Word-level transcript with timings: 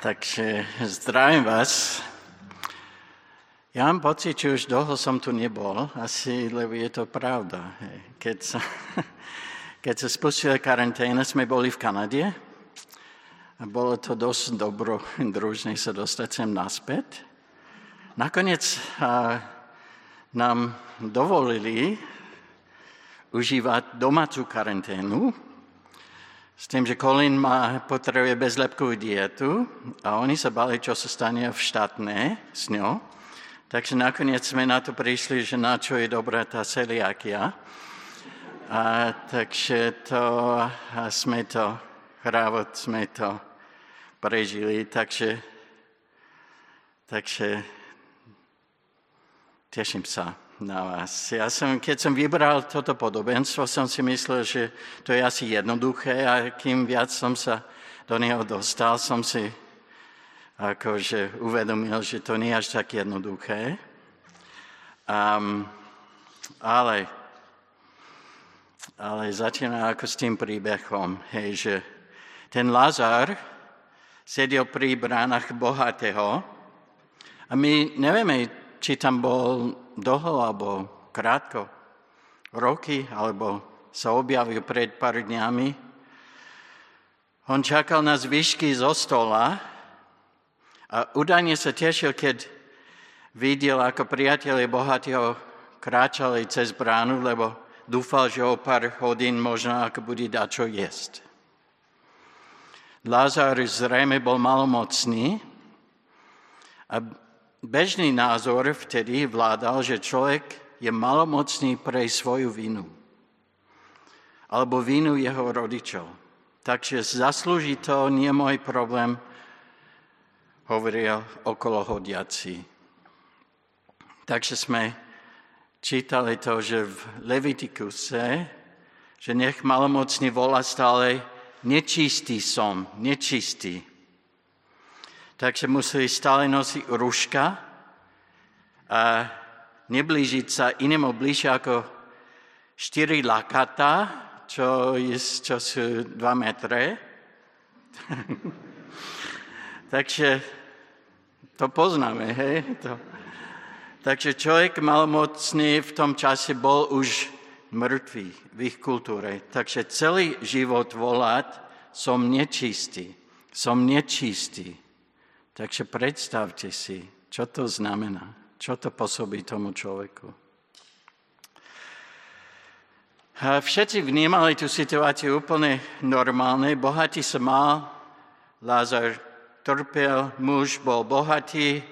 Takže 0.00 0.64
zdravím 0.80 1.44
vás. 1.44 2.00
Ja 3.76 3.84
mám 3.84 4.00
pocit, 4.00 4.32
že 4.32 4.56
už 4.56 4.72
dlho 4.72 4.96
som 4.96 5.20
tu 5.20 5.28
nebol, 5.28 5.76
asi, 5.92 6.48
lebo 6.48 6.72
je 6.72 6.88
to 6.88 7.04
pravda. 7.04 7.76
Keď 8.16 8.38
sa, 8.40 8.64
keď 9.84 9.94
sa 10.00 10.08
spustila 10.08 10.56
karanténa, 10.56 11.20
sme 11.20 11.44
boli 11.44 11.68
v 11.68 11.76
Kanade 11.76 12.32
a 13.60 13.62
bolo 13.68 14.00
to 14.00 14.16
dosť 14.16 14.56
dobro, 14.56 15.04
družné 15.36 15.76
sa 15.76 15.92
dostať 15.92 16.28
sem 16.32 16.48
naspäť. 16.48 17.20
Nakoniec 18.16 18.80
a, 19.04 19.36
nám 20.32 20.80
dovolili 20.96 22.00
užívať 23.36 24.00
domácu 24.00 24.48
karanténu, 24.48 25.49
s 26.60 26.68
tým, 26.68 26.84
že 26.84 27.00
Colin 27.00 27.40
má, 27.40 27.80
potrebuje 27.88 28.36
bezlepkovú 28.36 28.92
dietu 28.92 29.64
a 30.04 30.20
oni 30.20 30.36
sa 30.36 30.52
bali, 30.52 30.76
čo 30.76 30.92
sa 30.92 31.08
stane 31.08 31.48
v 31.48 31.56
štátne 31.56 32.36
s 32.52 32.68
ňou. 32.68 33.00
Takže 33.72 33.96
nakoniec 33.96 34.44
sme 34.44 34.68
na 34.68 34.84
to 34.84 34.92
prišli, 34.92 35.40
že 35.40 35.56
na 35.56 35.80
čo 35.80 35.96
je 35.96 36.04
dobrá 36.04 36.44
tá 36.44 36.60
celiakia. 36.60 37.56
A, 38.68 39.08
takže 39.32 40.04
to, 40.04 40.20
a 40.60 41.08
sme 41.08 41.48
to, 41.48 41.80
chrávot 42.20 42.76
sme 42.76 43.08
to 43.08 43.40
prežili, 44.20 44.84
takže, 44.84 45.40
takže 47.08 47.64
teším 49.72 50.04
sa 50.04 50.49
na 50.60 50.84
vás. 50.84 51.32
Ja 51.32 51.48
som, 51.48 51.80
keď 51.80 51.96
som 51.96 52.12
vybral 52.12 52.68
toto 52.68 52.92
podobenstvo, 52.92 53.64
som 53.64 53.88
si 53.88 54.04
myslel, 54.04 54.44
že 54.44 54.62
to 55.00 55.16
je 55.16 55.24
asi 55.24 55.56
jednoduché 55.56 56.28
a 56.28 56.52
kým 56.52 56.84
viac 56.84 57.08
som 57.08 57.32
sa 57.32 57.64
do 58.04 58.20
neho 58.20 58.44
dostal, 58.44 59.00
som 59.00 59.24
si 59.24 59.48
akože 60.60 61.40
uvedomil, 61.40 62.04
že 62.04 62.20
to 62.20 62.36
nie 62.36 62.52
je 62.52 62.60
až 62.60 62.66
tak 62.76 62.92
jednoduché. 62.92 63.80
Um, 65.08 65.64
ale, 66.60 67.08
ale 69.00 69.32
začína 69.32 69.96
ako 69.96 70.04
s 70.04 70.14
tým 70.20 70.36
príbehom, 70.36 71.16
hej, 71.32 71.48
že 71.56 71.74
ten 72.52 72.68
Lazar 72.68 73.32
sedel 74.28 74.68
pri 74.68 74.92
bránach 74.92 75.48
bohatého 75.56 76.44
a 77.48 77.52
my 77.56 77.96
nevieme, 77.96 78.59
či 78.80 78.96
tam 78.96 79.20
bol 79.20 79.76
dlho 80.00 80.34
alebo 80.40 80.68
krátko, 81.12 81.68
roky, 82.56 83.04
alebo 83.12 83.60
sa 83.92 84.16
objavil 84.16 84.64
pred 84.64 84.96
pár 84.96 85.20
dňami. 85.20 85.92
On 87.52 87.60
čakal 87.60 88.00
na 88.00 88.16
zvyšky 88.16 88.72
zo 88.72 88.96
stola 88.96 89.58
a 90.90 90.96
údajne 91.14 91.54
sa 91.54 91.76
tešil, 91.76 92.16
keď 92.16 92.46
videl, 93.36 93.78
ako 93.78 94.08
priatelia 94.08 94.66
bohatého 94.66 95.36
kráčali 95.82 96.46
cez 96.46 96.74
bránu, 96.74 97.22
lebo 97.22 97.54
dúfal, 97.90 98.30
že 98.30 98.46
o 98.46 98.54
pár 98.54 98.90
hodín 99.02 99.38
možno 99.38 99.82
ako 99.82 100.02
bude 100.02 100.30
dať 100.30 100.48
čo 100.48 100.64
jesť. 100.70 101.26
Lázar 103.02 103.56
zrejme 103.56 104.20
bol 104.20 104.36
malomocný 104.36 105.40
a 106.86 107.00
Bežný 107.60 108.08
názor 108.08 108.72
vtedy 108.72 109.28
vládal, 109.28 109.84
že 109.84 110.00
človek 110.00 110.42
je 110.80 110.88
malomocný 110.88 111.76
pre 111.76 112.08
svoju 112.08 112.48
vinu 112.48 112.88
alebo 114.50 114.82
vinu 114.82 115.14
jeho 115.14 115.52
rodičov. 115.52 116.08
Takže 116.64 117.04
zaslúži 117.04 117.76
to, 117.78 118.10
nie 118.10 118.32
môj 118.32 118.58
problém, 118.58 119.14
hovoril 120.66 121.22
okolo 121.46 121.84
hodiaci. 121.86 122.58
Takže 124.26 124.54
sme 124.56 124.90
čítali 125.84 126.40
to, 126.40 126.58
že 126.64 126.88
v 126.88 126.98
Levitikuse, 127.28 128.48
že 129.20 129.32
nech 129.36 129.62
malomocný 129.62 130.32
volá 130.32 130.64
stále 130.64 131.20
nečistý 131.62 132.40
som, 132.40 132.88
nečistý 132.98 133.89
takže 135.40 135.72
museli 135.72 136.04
stále 136.04 136.44
nosiť 136.52 136.84
ruška 136.92 137.44
a 138.92 139.02
neblížiť 139.88 140.46
sa 140.52 140.76
inému 140.76 141.16
bližšie 141.16 141.48
ako 141.48 141.80
4 142.76 143.24
lakata, 143.24 143.92
čo, 144.44 145.00
je, 145.00 145.16
čo 145.16 145.56
sú 145.56 146.04
2 146.04 146.20
metre. 146.36 147.00
takže 149.94 150.44
to 151.56 151.72
poznáme, 151.72 152.36
hej? 152.36 152.60
To. 152.84 153.00
Takže 154.04 154.36
človek 154.36 154.84
malomocný 154.84 155.80
v 155.80 155.92
tom 155.96 156.12
čase 156.20 156.52
bol 156.52 156.92
už 156.92 157.32
mŕtvý 157.72 158.28
v 158.52 158.58
ich 158.68 158.76
kultúre. 158.76 159.40
Takže 159.48 159.88
celý 159.88 160.36
život 160.44 160.92
volať, 160.92 161.48
som 161.96 162.28
nečistý, 162.28 163.16
som 163.48 163.88
nečistý. 163.88 164.89
Takže 165.60 165.84
predstavte 165.84 166.72
si, 166.72 167.04
čo 167.28 167.44
to 167.44 167.68
znamená, 167.68 168.32
čo 168.56 168.80
to 168.80 168.88
pôsobí 168.88 169.44
tomu 169.44 169.76
človeku. 169.76 170.32
Všetci 173.44 174.00
vnímali 174.00 174.56
tú 174.56 174.72
situáciu 174.72 175.36
úplne 175.36 175.84
normálne. 176.00 176.72
Bohatý 176.80 177.20
sa 177.20 177.36
mal, 177.36 177.92
Lázar 178.64 179.20
trpel, 179.60 180.32
muž 180.40 180.80
bol 180.80 181.04
bohatý, 181.04 181.84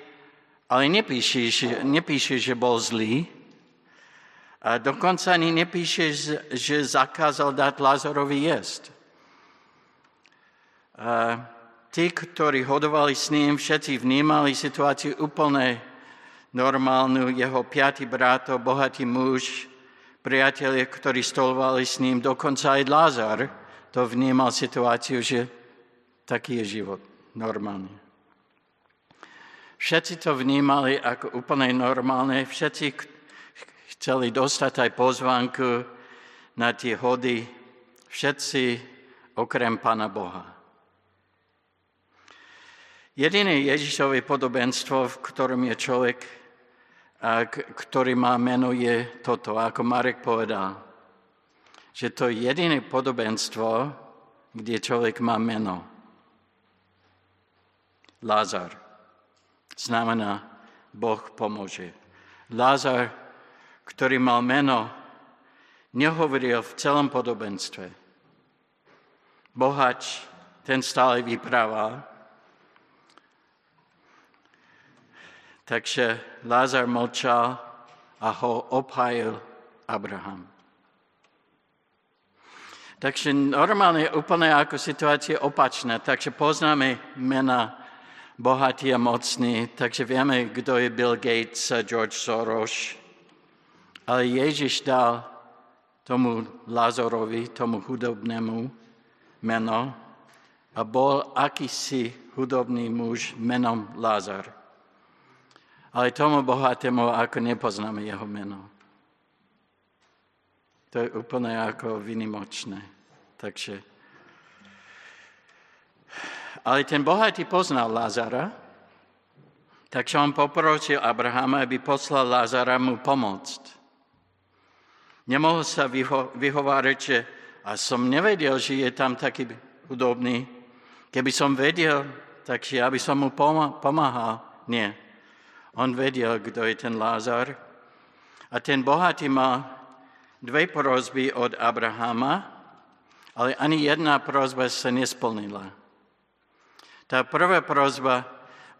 ale 0.72 0.88
nepíše, 0.88 1.52
že, 1.52 1.68
nepíše, 1.84 2.40
že 2.40 2.56
bol 2.56 2.80
zlý. 2.80 3.28
A 4.64 4.80
dokonca 4.80 5.36
ani 5.36 5.52
nepíše, 5.52 6.16
že 6.56 6.88
zakázal 6.88 7.52
dať 7.52 7.84
Lázarovi 7.84 8.48
jesť. 8.48 8.88
A 10.96 11.36
tí, 11.98 12.14
ktorí 12.14 12.62
hodovali 12.62 13.10
s 13.10 13.34
ním, 13.34 13.58
všetci 13.58 13.98
vnímali 13.98 14.54
situáciu 14.54 15.18
úplne 15.18 15.82
normálnu. 16.54 17.34
Jeho 17.34 17.66
piatý 17.66 18.06
brat, 18.06 18.46
bohatý 18.54 19.02
muž, 19.02 19.66
priatelia, 20.22 20.86
ktorí 20.86 21.26
stolovali 21.26 21.82
s 21.82 21.98
ním, 21.98 22.22
dokonca 22.22 22.78
aj 22.78 22.86
Lázar, 22.86 23.38
to 23.90 24.06
vnímal 24.06 24.54
situáciu, 24.54 25.18
že 25.18 25.50
taký 26.22 26.62
je 26.62 26.78
život, 26.78 27.02
normálny. 27.34 27.90
Všetci 29.82 30.22
to 30.22 30.38
vnímali 30.38 31.02
ako 31.02 31.34
úplne 31.34 31.74
normálne, 31.74 32.46
všetci 32.46 32.94
chceli 33.98 34.30
dostať 34.30 34.86
aj 34.86 34.90
pozvánku 34.94 35.82
na 36.62 36.70
tie 36.78 36.94
hody, 36.94 37.42
všetci 38.06 38.62
okrem 39.34 39.82
Pána 39.82 40.06
Boha. 40.06 40.57
Jediné 43.18 43.66
Ježišové 43.66 44.22
podobenstvo, 44.22 45.10
v 45.10 45.16
ktorom 45.26 45.66
je 45.66 45.74
človek, 45.74 46.18
ktorý 47.74 48.14
má 48.14 48.38
meno, 48.38 48.70
je 48.70 49.18
toto, 49.26 49.58
ako 49.58 49.82
Marek 49.82 50.22
povedal. 50.22 50.78
Že 51.90 52.08
to 52.14 52.30
je 52.30 52.46
jediné 52.46 52.78
podobenstvo, 52.78 53.90
kde 54.54 54.78
človek 54.78 55.18
má 55.18 55.34
meno. 55.34 55.82
Lázar. 58.22 58.78
Znamená, 59.74 60.46
Boh 60.94 61.18
pomôže. 61.34 61.90
Lázar, 62.54 63.10
ktorý 63.82 64.22
mal 64.22 64.46
meno, 64.46 64.86
nehovoril 65.90 66.62
v 66.62 66.72
celom 66.78 67.10
podobenstve. 67.10 67.90
Bohač, 69.58 70.22
ten 70.62 70.86
stále 70.86 71.26
vyprával, 71.26 71.98
Takže 75.68 76.20
Lázar 76.48 76.88
mlčal 76.88 77.60
a 78.24 78.28
ho 78.40 78.72
obhájil 78.72 79.36
Abraham. 79.84 80.48
Takže 82.98 83.36
normálne 83.36 84.08
je 84.08 84.16
úplne 84.16 84.48
ako 84.48 84.80
situácia 84.80 85.36
opačná. 85.38 86.00
Takže 86.00 86.32
poznáme 86.32 87.14
mena 87.20 87.84
bohatí 88.40 88.90
a 88.90 88.98
mocní, 88.98 89.70
takže 89.76 90.08
vieme, 90.08 90.48
kto 90.50 90.80
je 90.82 90.88
Bill 90.90 91.20
Gates 91.20 91.70
a 91.70 91.84
George 91.84 92.16
Soros. 92.16 92.96
Ale 94.08 94.24
Ježiš 94.24 94.88
dal 94.88 95.20
tomu 96.00 96.48
Lázarovi, 96.64 97.52
tomu 97.52 97.84
hudobnému 97.84 98.72
meno 99.44 99.80
a 100.74 100.80
bol 100.80 101.28
akýsi 101.36 102.08
hudobný 102.34 102.88
muž 102.88 103.36
menom 103.36 103.92
Lázar. 103.94 104.57
Ale 105.92 106.12
tomu 106.12 106.44
bohatému 106.44 107.08
ako 107.08 107.38
nepoznáme 107.40 108.04
jeho 108.04 108.26
meno. 108.28 108.68
To 110.92 111.04
je 111.04 111.08
úplne 111.16 111.52
ako 111.56 112.00
vynimočné. 112.00 112.80
Takže 113.38 113.80
Ale 116.64 116.84
ten 116.84 117.04
bohatý 117.04 117.44
poznal 117.44 117.92
Lázara, 117.92 118.50
takže 119.88 120.18
on 120.18 120.34
poprosil 120.34 120.98
Abrahama, 120.98 121.62
aby 121.62 121.78
poslal 121.78 122.26
Lázara 122.26 122.76
mu 122.76 122.98
pomôcť. 122.98 123.62
Nemohol 125.28 125.62
sa 125.62 125.86
vyho- 125.86 126.32
vyhovárať, 126.34 126.96
že 126.98 127.16
a 127.68 127.76
som 127.76 128.08
nevedel, 128.08 128.56
že 128.56 128.80
je 128.80 128.90
tam 128.96 129.12
taký 129.12 129.44
hudobný. 129.92 130.48
Keby 131.12 131.28
som 131.28 131.52
vedel, 131.52 132.04
takže 132.48 132.80
ja 132.80 132.88
by 132.88 132.96
som 132.96 133.20
mu 133.20 133.28
pomáhal. 133.80 134.40
Nie. 134.68 134.96
On 135.78 135.94
vedel, 135.94 136.42
kto 136.42 136.66
je 136.66 136.74
ten 136.74 136.98
Lázar. 136.98 137.54
A 138.50 138.58
ten 138.58 138.82
bohatý 138.82 139.30
mal 139.30 139.62
dve 140.42 140.66
prozby 140.66 141.30
od 141.30 141.54
Abrahama, 141.54 142.50
ale 143.38 143.54
ani 143.54 143.86
jedna 143.86 144.18
prozba 144.18 144.66
sa 144.66 144.90
nesplnila. 144.90 145.70
Tá 147.06 147.22
prvá 147.22 147.62
prozba 147.62 148.26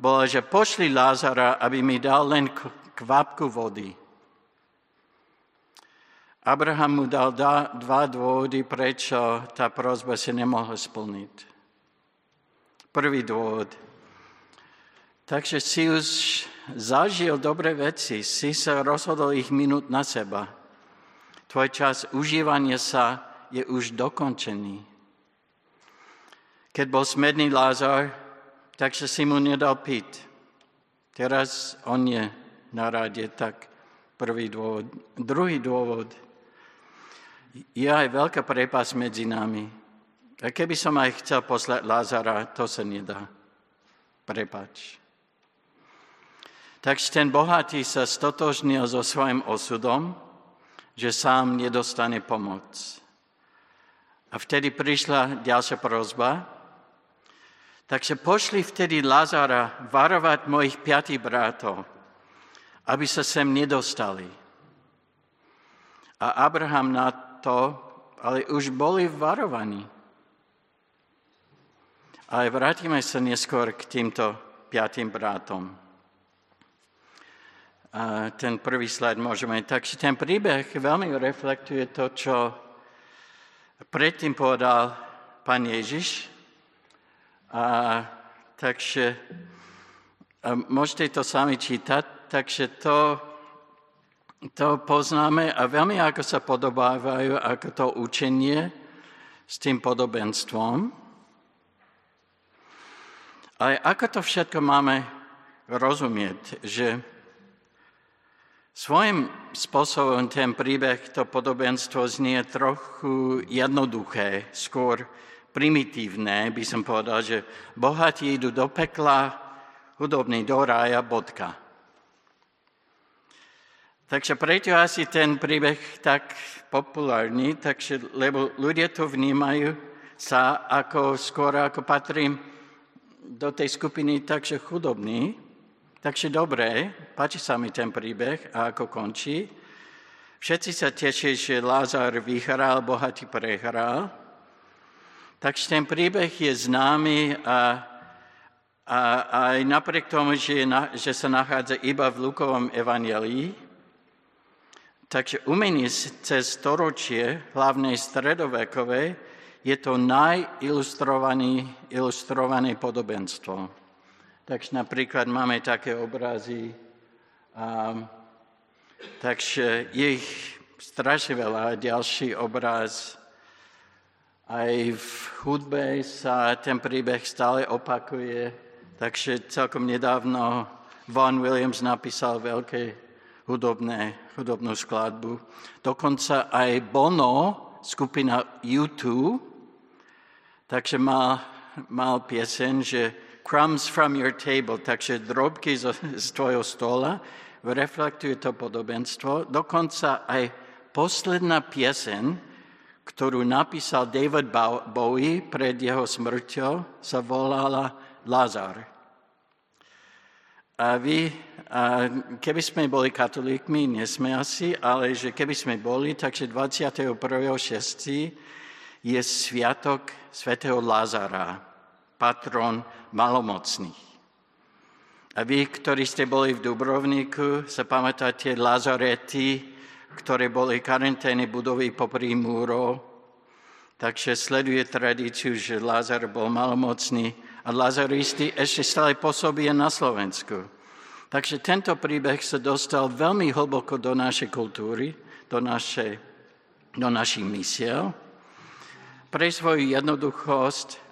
bola, 0.03 0.27
že 0.27 0.43
pošli 0.43 0.91
Lázara, 0.91 1.63
aby 1.63 1.79
mi 1.87 2.03
dal 2.03 2.27
len 2.27 2.51
kvapku 2.99 3.47
vody. 3.47 3.95
Abraham 6.43 6.93
mu 6.99 7.05
dal 7.07 7.31
dva 7.79 8.03
dôvody, 8.11 8.67
prečo 8.67 9.47
tá 9.55 9.71
prozba 9.71 10.19
sa 10.19 10.35
nemohla 10.35 10.75
splniť. 10.75 11.35
Prvý 12.91 13.23
dôvod. 13.23 13.71
Takže 15.29 15.61
si 15.61 15.87
už 15.93 16.07
zažil 16.77 17.39
dobré 17.39 17.73
veci, 17.73 18.21
si 18.25 18.51
sa 18.53 18.83
rozhodol 18.85 19.37
ich 19.37 19.49
minúť 19.49 19.85
na 19.89 20.03
seba. 20.05 20.49
Tvoj 21.49 21.69
čas 21.73 22.05
užívania 22.13 22.77
sa 22.77 23.25
je 23.49 23.65
už 23.65 23.97
dokončený. 23.97 24.85
Keď 26.73 26.87
bol 26.93 27.05
smedný 27.09 27.49
Lázar, 27.49 28.13
takže 28.77 29.09
si 29.09 29.25
mu 29.25 29.41
nedal 29.41 29.81
piť. 29.81 30.29
Teraz 31.17 31.81
on 31.89 32.05
je 32.05 32.29
na 32.77 32.87
rade, 32.93 33.25
tak 33.33 33.67
prvý 34.21 34.53
dôvod. 34.53 34.87
Druhý 35.17 35.59
dôvod– 35.59 36.13
je 37.75 37.89
aj 37.89 38.09
veľká 38.13 38.43
prepas 38.45 38.93
medzi 38.95 39.25
nami. 39.25 39.67
A 40.39 40.55
keby 40.55 40.79
som 40.79 40.95
aj 40.95 41.25
chcel 41.25 41.43
poslať 41.43 41.83
Lázara, 41.83 42.47
to 42.55 42.71
sa 42.71 42.87
nedá. 42.87 43.27
Prepač. 44.23 45.01
Takže 46.79 47.11
ten 47.11 47.27
bohatý 47.35 47.83
sa 47.83 48.07
stotožnil 48.07 48.87
so 48.87 49.03
svojim 49.03 49.43
osudom, 49.51 50.15
že 50.95 51.11
sám 51.11 51.59
nedostane 51.59 52.23
pomoc. 52.23 52.99
A 54.31 54.39
vtedy 54.39 54.71
prišla 54.71 55.43
ďalšia 55.43 55.79
prozba. 55.81 56.47
Takže 57.89 58.21
pošli 58.21 58.61
vtedy 58.63 59.01
Lazara 59.01 59.89
varovať 59.89 60.45
mojich 60.47 60.77
piatých 60.77 61.19
bratov, 61.19 61.83
aby 62.87 63.07
sa 63.09 63.25
sem 63.25 63.49
nedostali. 63.49 64.29
A 66.21 66.45
Abraham 66.45 66.93
na 66.93 67.09
to, 67.41 67.75
ale 68.21 68.45
už 68.53 68.71
boli 68.77 69.09
varovaní. 69.09 69.81
Ale 72.29 72.53
vrátime 72.53 73.01
sa 73.01 73.25
neskôr 73.25 73.73
k 73.73 73.89
týmto 73.89 74.37
piatým 74.69 75.09
bratom. 75.09 75.88
A 77.89 78.29
ten 78.37 78.61
prvý 78.61 78.85
slajd 78.85 79.17
môžeme. 79.17 79.65
Takže 79.65 79.97
ten 79.97 80.13
príbeh 80.13 80.69
veľmi 80.69 81.09
reflektuje 81.17 81.89
to, 81.89 82.13
čo 82.13 82.37
predtým 83.89 84.37
povedal 84.37 84.93
pán 85.41 85.65
Ježiš. 85.65 86.29
A, 87.49 88.05
takže 88.61 89.17
a 90.45 90.55
môžete 90.55 91.17
to 91.17 91.23
sami 91.25 91.57
čítať. 91.57 92.29
Takže 92.29 92.65
to 92.77 92.97
to 94.55 94.79
poznáme 94.87 95.51
a 95.51 95.67
veľmi 95.67 95.99
ako 95.99 96.23
sa 96.23 96.39
podobávajú 96.39 97.43
ako 97.43 97.69
to 97.75 97.87
učenie 97.99 98.71
s 99.43 99.59
tým 99.59 99.83
podobenstvom. 99.83 100.95
Ale 103.59 103.75
ako 103.83 104.07
to 104.15 104.21
všetko 104.23 104.63
máme 104.63 105.03
rozumieť, 105.67 106.63
že 106.63 107.03
svojím 108.79 109.27
spôsobom 109.51 110.31
ten 110.31 110.55
príbeh, 110.55 111.11
to 111.11 111.27
podobenstvo 111.27 112.07
znie 112.07 112.47
trochu 112.47 113.43
jednoduché, 113.51 114.47
skôr 114.55 115.03
primitívne, 115.51 116.55
by 116.55 116.63
som 116.63 116.87
povedal, 116.87 117.19
že 117.19 117.43
bohatí 117.75 118.39
idú 118.39 118.55
do 118.55 118.71
pekla, 118.71 119.35
hudobní 119.99 120.47
do 120.47 120.63
rája, 120.63 121.03
bodka. 121.03 121.59
Takže 124.07 124.39
preto 124.39 124.71
asi 124.73 125.11
ten 125.11 125.43
príbeh 125.43 125.99
tak 125.99 126.39
populárny, 126.71 127.59
takže, 127.59 128.15
lebo 128.15 128.55
ľudia 128.63 128.95
to 128.95 129.11
vnímajú 129.11 129.75
sa 130.15 130.71
ako 130.71 131.19
skôr 131.19 131.67
ako 131.67 131.83
patrím 131.83 132.39
do 133.27 133.51
tej 133.51 133.75
skupiny 133.75 134.23
takže 134.23 134.63
chudobný. 134.63 135.48
Takže 135.99 136.31
dobré, 136.31 136.95
páči 137.19 137.43
sa 137.43 137.59
mi 137.59 137.75
ten 137.75 137.91
príbeh 137.91 138.55
a 138.55 138.71
ako 138.71 138.87
končí. 138.87 139.51
Všetci 140.39 140.71
sa 140.71 140.95
tešia, 140.95 141.35
že 141.35 141.59
Lázar 141.59 142.15
vyhral, 142.23 142.87
bohatý 142.87 143.27
prehral. 143.27 144.07
Takže 145.43 145.67
ten 145.67 145.83
príbeh 145.83 146.31
je 146.31 146.55
známy 146.55 147.43
a, 147.43 147.83
a, 148.87 149.01
a 149.27 149.59
aj 149.59 149.61
napriek 149.67 150.07
tomu, 150.07 150.39
že, 150.39 150.63
na, 150.63 150.95
že 150.95 151.11
sa 151.11 151.27
nachádza 151.27 151.83
iba 151.83 152.07
v 152.11 152.31
Lukovom 152.31 152.71
evangelii, 152.71 153.67
Takže 155.09 155.49
umenie 155.49 155.89
cez 155.89 156.61
storočie, 156.61 157.41
hlavnej 157.57 157.97
stredovekovej, 157.97 159.17
je 159.65 159.77
to 159.81 159.97
najilustrované 159.97 162.77
podobenstvo. 162.77 163.88
Takže 164.49 164.73
napríklad 164.73 165.29
máme 165.29 165.61
také 165.61 165.93
obrazy, 165.93 166.73
a, 167.53 167.93
takže 169.21 169.93
je 169.93 170.17
ich 170.17 170.57
strašne 170.81 171.37
veľa. 171.37 171.77
Ďalší 171.77 172.33
obraz, 172.33 173.21
aj 174.49 174.97
v 174.97 175.09
hudbe 175.45 176.01
sa 176.01 176.57
ten 176.57 176.81
príbeh 176.81 177.21
stále 177.29 177.69
opakuje, 177.69 178.49
takže 178.97 179.53
celkom 179.53 179.85
nedávno 179.85 180.65
Vaughan 181.13 181.45
Williams 181.45 181.85
napísal 181.85 182.41
veľké 182.41 182.97
hudobné, 183.53 184.33
hudobnú 184.33 184.73
skladbu. 184.73 185.37
Dokonca 185.85 186.49
aj 186.49 186.89
Bono, 186.89 187.37
skupina 187.85 188.65
U2, 188.65 189.05
takže 190.65 190.97
mal, 190.97 191.37
mal 191.93 192.25
piesen, 192.25 192.81
že 192.81 193.28
crumbs 193.49 193.89
from 193.89 194.13
your 194.13 194.37
table, 194.37 194.77
takže 194.77 195.25
drobky 195.25 195.73
z, 195.73 195.97
z 196.21 196.27
tvojho 196.37 196.61
stola, 196.61 197.17
reflektuje 197.65 198.37
to 198.37 198.53
podobenstvo. 198.53 199.49
Dokonca 199.49 200.29
aj 200.29 200.53
posledná 200.93 201.65
piesen, 201.65 202.37
ktorú 203.09 203.41
napísal 203.49 204.13
David 204.13 204.53
Bowie 204.93 205.41
pred 205.41 205.81
jeho 205.81 206.05
smrťou, 206.05 207.01
sa 207.01 207.25
volala 207.25 207.97
Lazar. 208.29 208.85
A 210.79 211.01
vy, 211.01 211.33
a 211.73 212.07
keby 212.39 212.63
sme 212.63 212.87
boli 212.87 213.11
katolíkmi, 213.11 213.99
nie 213.99 214.07
sme 214.07 214.37
asi, 214.37 214.77
ale 214.79 215.17
že 215.17 215.33
keby 215.33 215.57
sme 215.57 215.75
boli, 215.81 216.15
takže 216.15 216.47
21.6. 216.47 217.17
je 219.03 219.21
sviatok 219.25 220.13
svätého 220.31 220.79
Lázara, 220.79 221.68
patron 222.19 222.83
malomocných. 223.15 224.09
A 225.39 225.47
vy, 225.47 225.71
ktorí 225.71 226.03
ste 226.03 226.27
boli 226.27 226.51
v 226.51 226.67
Dubrovníku, 226.67 227.71
sa 227.71 227.87
pamätáte 227.87 228.59
Lazarety, 228.59 229.63
ktoré 230.19 230.51
boli 230.51 230.83
karantény 230.83 231.47
budovy 231.47 231.95
popri 231.95 232.35
múrov. 232.35 232.99
Takže 233.99 234.35
sleduje 234.35 234.83
tradíciu, 234.83 235.55
že 235.55 235.79
Lázar 235.79 236.27
bol 236.31 236.51
malomocný 236.51 237.35
a 237.67 237.75
lazaristi 237.75 238.55
ešte 238.55 238.83
stále 238.87 239.19
pôsobia 239.19 239.75
na 239.75 239.91
Slovensku. 239.91 240.67
Takže 241.29 241.59
tento 241.63 241.95
príbeh 241.99 242.39
sa 242.43 242.63
dostal 242.63 243.11
veľmi 243.11 243.51
hlboko 243.51 243.99
do 243.99 244.15
našej 244.15 244.55
kultúry, 244.55 245.15
do, 245.51 245.59
našej, 245.59 246.15
do 246.95 247.09
našich 247.11 247.43
misiel. 247.43 248.15
Pre 249.29 249.47
svoju 249.51 249.93
jednoduchosť 249.93 251.08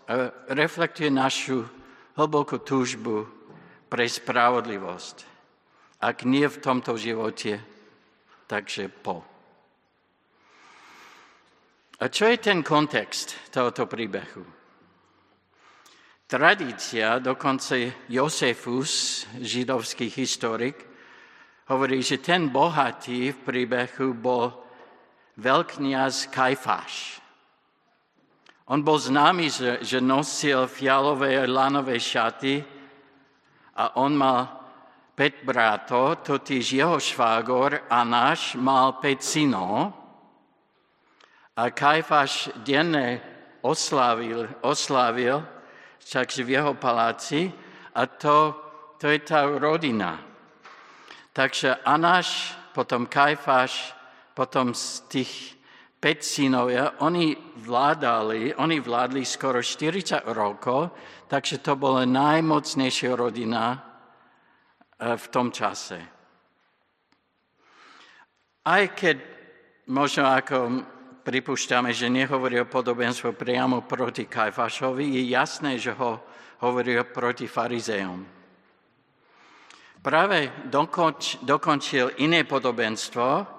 reflektuje 0.51 1.11
našu 1.11 1.67
hlbokú 2.15 2.63
túžbu 2.63 3.27
pre 3.91 4.07
spravodlivosť. 4.07 5.17
Ak 6.03 6.23
nie 6.29 6.47
v 6.47 6.61
tomto 6.61 6.95
živote, 6.95 7.59
takže 8.47 8.89
po. 8.89 9.25
A 11.97 12.13
čo 12.13 12.29
je 12.29 12.37
ten 12.37 12.61
kontext 12.61 13.49
tohoto 13.49 13.89
príbehu? 13.89 14.45
Tradícia, 16.27 17.23
dokonca 17.23 17.79
Josefus, 18.11 19.25
židovský 19.39 20.11
historik, 20.11 20.75
hovorí, 21.71 22.03
že 22.03 22.19
ten 22.19 22.51
bohatý 22.51 23.31
v 23.33 23.39
príbehu 23.47 24.13
bol 24.13 24.51
veľkňaz 25.39 26.29
Kajfáš. 26.29 27.23
On 28.67 28.83
bol 28.83 28.99
známy, 28.99 29.47
že, 29.47 29.79
že 29.87 29.99
nosil 30.03 30.67
fialové 30.67 31.39
a 31.39 31.47
lanové 31.47 32.03
šaty 32.03 32.65
a 33.79 33.95
on 33.95 34.11
mal 34.19 34.51
5 35.15 35.47
bratov, 35.47 36.27
totiž 36.27 36.73
jeho 36.73 36.99
švágor 37.01 37.87
Anáš 37.87 38.59
mal 38.59 38.99
5 38.99 39.23
synov 39.23 39.95
a 41.57 41.71
Kajfáš 41.71 42.53
denne 42.67 43.23
oslavil, 43.63 44.51
oslavil 44.61 45.47
takže 46.13 46.45
v 46.45 46.59
jeho 46.61 46.75
paláci 46.75 47.49
a 47.95 48.07
to, 48.07 48.55
to 48.99 49.09
je 49.09 49.19
tá 49.25 49.47
rodina. 49.47 50.21
Takže 51.33 51.81
Anáš, 51.87 52.53
potom 52.75 53.07
Kajfáš, 53.07 53.95
potom 54.35 54.75
z 54.75 55.01
tých 55.09 55.33
5 55.55 55.56
synovia, 56.23 57.03
oni 57.03 57.35
vládali, 57.67 58.55
oni 58.55 58.79
vládli 58.79 59.27
skoro 59.27 59.59
40 59.59 60.23
rokov, 60.31 60.95
takže 61.27 61.59
to 61.59 61.75
bola 61.75 62.07
najmocnejšia 62.07 63.13
rodina 63.19 63.75
eh, 63.75 65.17
v 65.19 65.27
tom 65.35 65.51
čase. 65.51 65.99
Aj 68.67 68.85
keď 68.95 69.17
možno 69.91 70.27
ako 70.27 70.57
pripúšťame, 71.27 71.91
že 71.91 72.07
nehovorí 72.07 72.63
o 72.63 72.71
podobenstvo 72.71 73.35
priamo 73.35 73.83
proti 73.83 74.31
Kajfašovi, 74.31 75.19
je 75.19 75.23
jasné, 75.35 75.79
že 75.79 75.91
ho 75.99 76.23
hovorí 76.63 76.95
proti 77.11 77.51
farizejom. 77.51 78.23
Práve 80.07 80.71
dokonč, 80.71 81.43
dokončil 81.43 82.23
iné 82.23 82.47
podobenstvo, 82.47 83.56